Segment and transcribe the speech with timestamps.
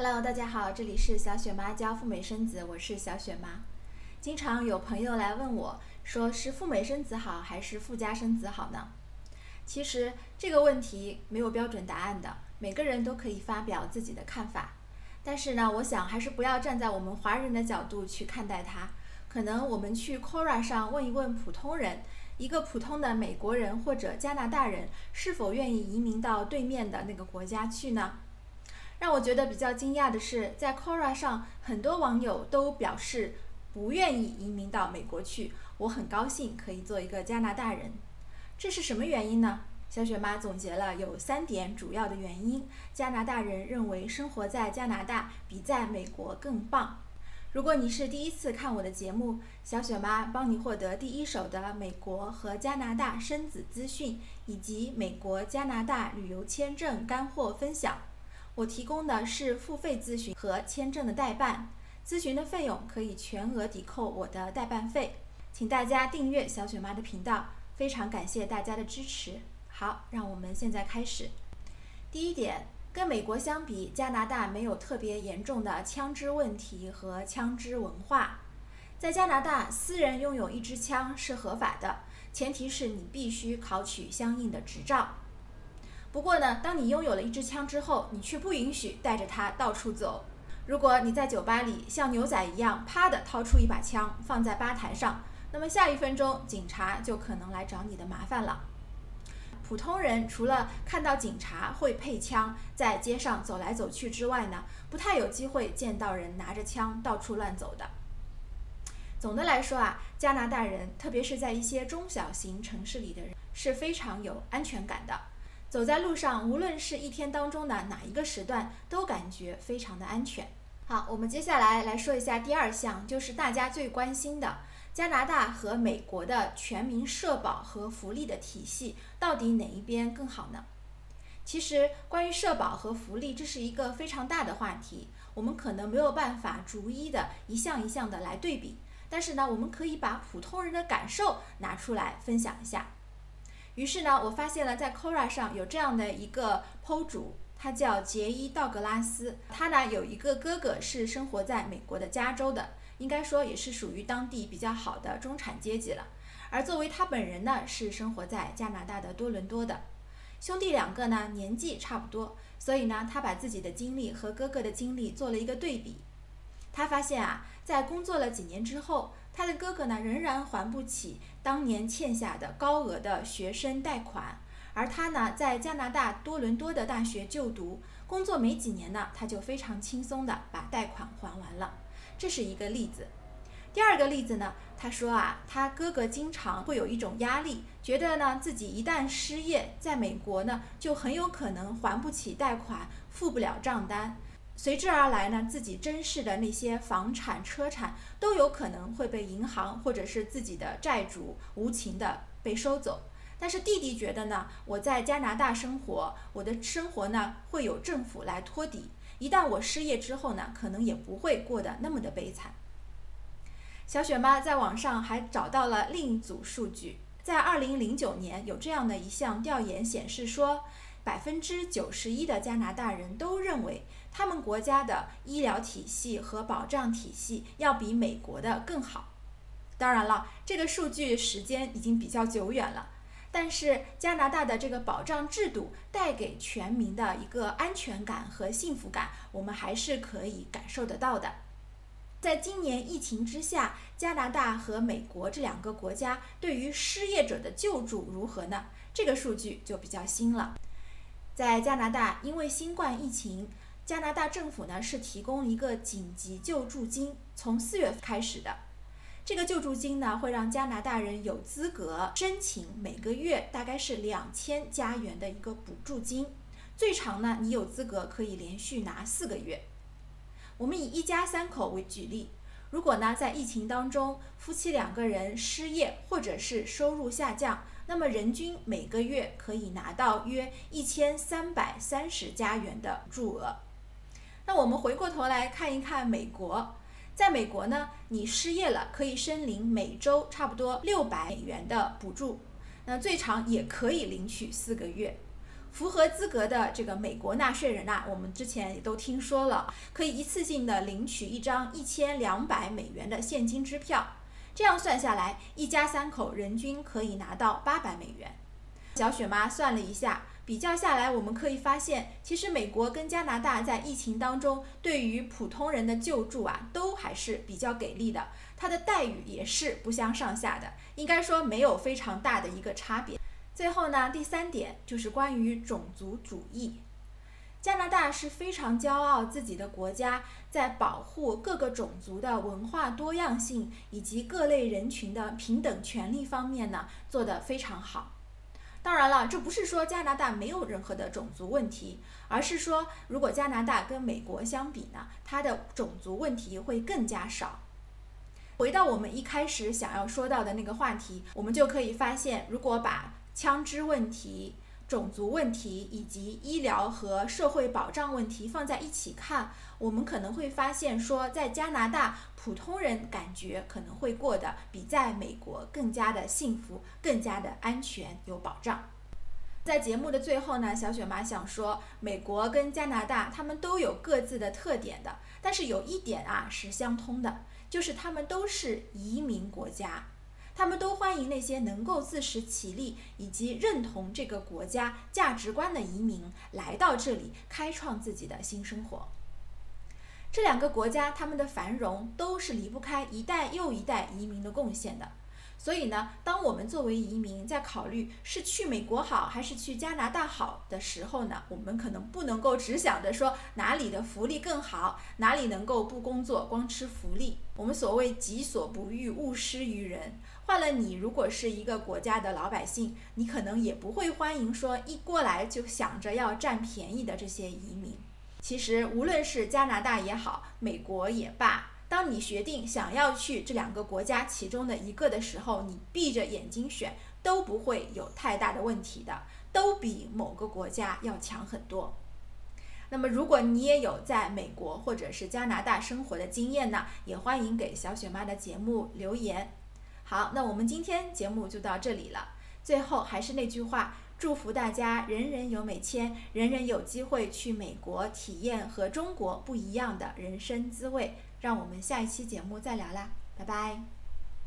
[0.00, 3.64] Hello，大家好，这里是小雪妈教赴美生子，我是小雪妈。
[4.20, 8.90] 经常有朋友来问我，说是赴美生子好还是赴加生子好呢？
[9.66, 14.74] 其实这个问题没有标准答案的，每个人都可以发表自己的看法。
[15.24, 18.88] 但是呢，我想还是不要站在我们华人的角度去看待它。
[19.28, 22.04] 可能我们去 Quora 上问一问普通人，
[22.36, 28.12] 一个普通的美国人或者加拿大人是否愿意移民到对面的那个国家去呢？
[28.98, 33.34] 让我觉得比较惊讶的是，在 Quora 上，很多网友都表示
[33.72, 35.52] 不愿意移民到美国去。
[35.78, 37.92] 我很高兴可以做一个加拿大人，
[38.58, 39.60] 这是什么原因呢？
[39.88, 42.66] 小雪妈总结了有三点主要的原因。
[42.92, 46.98] 加拿大人认为生活在加拿大比在美国更棒。
[47.52, 57.96] 如果你是第一次看我的节目，小雪妈帮你获得第一手的美国和加拿大生子资讯，以及美国、加拿大旅游签证干货分享。
[58.58, 61.70] 我提供的是付费咨询和签证的代办，
[62.04, 65.14] 咨询的费用可以全额抵扣我的代办费，
[65.52, 69.38] 请大家订阅小雪妈的频道，非常感谢大家的支持。
[69.68, 71.30] 好，让我们现在开始。
[72.10, 78.40] 第一点，跟美国相比，加拿大没有特别严重的枪支问题和枪支文化。
[78.98, 82.00] 在加拿大，私人拥有一支枪是合法的，
[82.32, 85.10] 前提是你必须考取相应的执照。
[86.10, 90.24] 不过呢，当你拥有了一支枪之后，你却不允许带着它到处走。
[90.66, 98.60] 如果你在酒吧里像牛仔一样啪的掏出一把枪放在吧台上，那么下一分钟警察就可能来找你的麻烦了。
[99.66, 107.86] 普通人除了看到警察会配枪在街上走来走去之外呢，不太有机会见到人拿着枪到处乱走的。
[109.20, 115.18] 总的来说啊，加拿大人，特别是在一些中小型城市里的人，是非常有安全感的。
[115.68, 120.48] 走在路上，无论是一天当中的哪一个时段，都感觉非常的安全。
[120.86, 124.56] 好，我们接下来来说一下第二项，就是大家最关心的
[124.94, 130.64] 加拿大和美国的全民社保和福利的体系，到底哪一边更好呢？
[131.44, 138.78] 其实，关于社保和福利，这是一个非常大的话题，我们可能没有办法逐一的一项一项的来对比，
[139.10, 142.86] 但是呢，我们可以把普通人的感受拿出来分享一下。
[143.78, 149.38] 于是呢，我发现了在 Quora 上有这样的一个 PO 主，他叫杰伊·道格拉斯。
[149.48, 156.04] 他呢有一个哥哥是生活在美国的加州的，应该说也是属于当地比较好的中产阶级了。
[156.50, 159.80] 而作为他本人呢，是生活在加拿大的多伦多的。
[160.40, 166.00] 兄弟两个呢年纪差不多，所以呢他把自己的经历和哥哥的经历做了一个对比。
[166.72, 174.36] 他发现啊，在工作了几年之后，他的哥哥呢仍然还不起当年欠下的高额的学生贷款，
[174.74, 181.72] 而他呢在加拿大多伦多的大学就读，工作没几年呢，他就非常轻松的把贷款还完了。
[182.18, 183.06] 这是一个例子。
[183.72, 194.16] 第二个例子呢，他说啊，他哥哥经常会有一种压力，觉得呢自己一旦失业，在美国呢就很有可能还不起贷款，付不了账单。
[194.60, 203.02] 随之而来呢，自己珍视的那些房产、车产都有可能会被银行或者是自己的债主无情的被收走。
[203.38, 208.90] 但是弟弟觉得呢，我在加拿大生活，我的生活呢会有政府来托底。
[209.20, 212.52] 一旦我失业之后呢，可能也不会过得那么的悲惨。
[213.86, 220.64] 小雪妈在网上还找到了另一组数据，在二零零九年有这样的一项调研显示说。
[221.04, 229.08] 百分之九十一的加拿大人都认为，他们国家的医疗体系和保障体系要比美国的更好。
[229.76, 232.88] 当然了，这个数据时间已经比较久远了，
[233.30, 241.32] 但是加拿大的这个保障制度带给全民的一个安全感和幸福感，我们还是可以感受得到的。
[242.20, 248.66] 在今年疫情之下，加拿大和美国这两个国家对于失业者的救助如何呢？
[248.92, 250.56] 这个数据就比较新了。
[251.36, 253.48] 在加拿大，因为新冠疫情，
[253.88, 258.54] 加拿大政府呢是提供一个紧急救助金，从四月份开始的。
[259.24, 266.26] 这个救助金呢会让加拿大人有资格申请每个月大概是两千加元的一个补助金，
[266.76, 269.62] 最长呢你有资格可以连续拿四个月。
[270.58, 272.28] 我们以一家三口为举例，
[272.68, 277.64] 如果呢在疫情当中夫妻两个人失业或者是收入下降。
[277.86, 283.56] 那么人均每个月可以拿到约一千三百三十加元的助额。
[284.48, 286.74] 那我们回过头来看一看美国，
[287.14, 292.40] 在美国呢，你失业了可以申领每周差不多六百美元的补助，
[292.86, 295.20] 那最长也可以领取四个月。
[295.70, 304.02] 符合资格的这个美国纳税人呐，我们之前也都听说了，可以一次性的领取一张一千两百美元的现金支票。
[304.54, 308.34] 这样算下来，一家三口人均可以拿到八百美元。
[308.94, 323.20] 小雪妈算了一下，比较下来，我们可以发现，其实美国跟加拿大在疫情当中对于普通人的救助啊，都还是比较给力的，它的待遇也是不相上下的，应该说没有非常大的一个差别。
[323.54, 326.80] 最后呢，第三点就是关于种族主义。
[327.60, 338.14] 加拿大是非常骄傲自己的国家在保护各个种族的文化多样性以及各类人群的平等权利方面呢，做得非常好。
[338.88, 347.60] 当然了，这不是说加拿大没有任何的种族问题，而是说如果加拿大跟美国相比呢，它的种族问题会更加少。
[348.56, 354.54] 回到我们一开始想要说到的那个话题，我们就可以发现，如果把枪支问题、
[354.88, 368.82] 种族问题以及医疗和社会保障问题放在一起看，我们可能会发现说，在加拿大，普通人感觉可能会过得比在美国更加的幸福、更加的安全、有保障。
[369.62, 380.06] 在节目的最后呢，小雪妈想说，美国跟加拿大他们都有各自的特点的，但是有一点啊是相通的，就是他们都是移民国家。
[380.58, 389.06] 他们都欢迎那些能够自食其力以及认同这个国家价值观的移民来到这里开创自己的新生活。
[390.32, 395.12] 这两个国家他们的繁荣都是离不开一代又一代移民的贡献的。
[395.56, 407.38] 所以呢，当我们作为移民在考虑是去美国好还是去加拿大好的时候呢，我们可能不能够只想着说哪里的福利更好，哪里能够不工作光吃福利。
[407.54, 410.18] 我们所谓己所不欲，勿施于人。
[410.48, 417.94] 换了你，如果是一个国家的老百姓，你可能也不会欢迎说一过来就想着要占便宜的这些移民。
[418.40, 421.72] 其实，无论是加拿大也好，美国也罢。
[421.86, 431.94] 当你决定想要去这两个国家其中的一个的时候，你闭着眼睛选都不会有太大的问题的，都比某个国家要强很多。
[432.88, 439.52] 那么，如果你也有在美国或者是加拿大生活的经验呢，也欢迎给小雪妈的节目留言。
[440.08, 442.30] 好，那我们今天节目就到这里了。
[442.64, 451.18] 最后还是那句话，祝福大家人人有美签，人人有机会去美国体验和中国不一样的人生滋味。
[451.42, 453.97] 让我们下一期节目再聊啦，拜拜。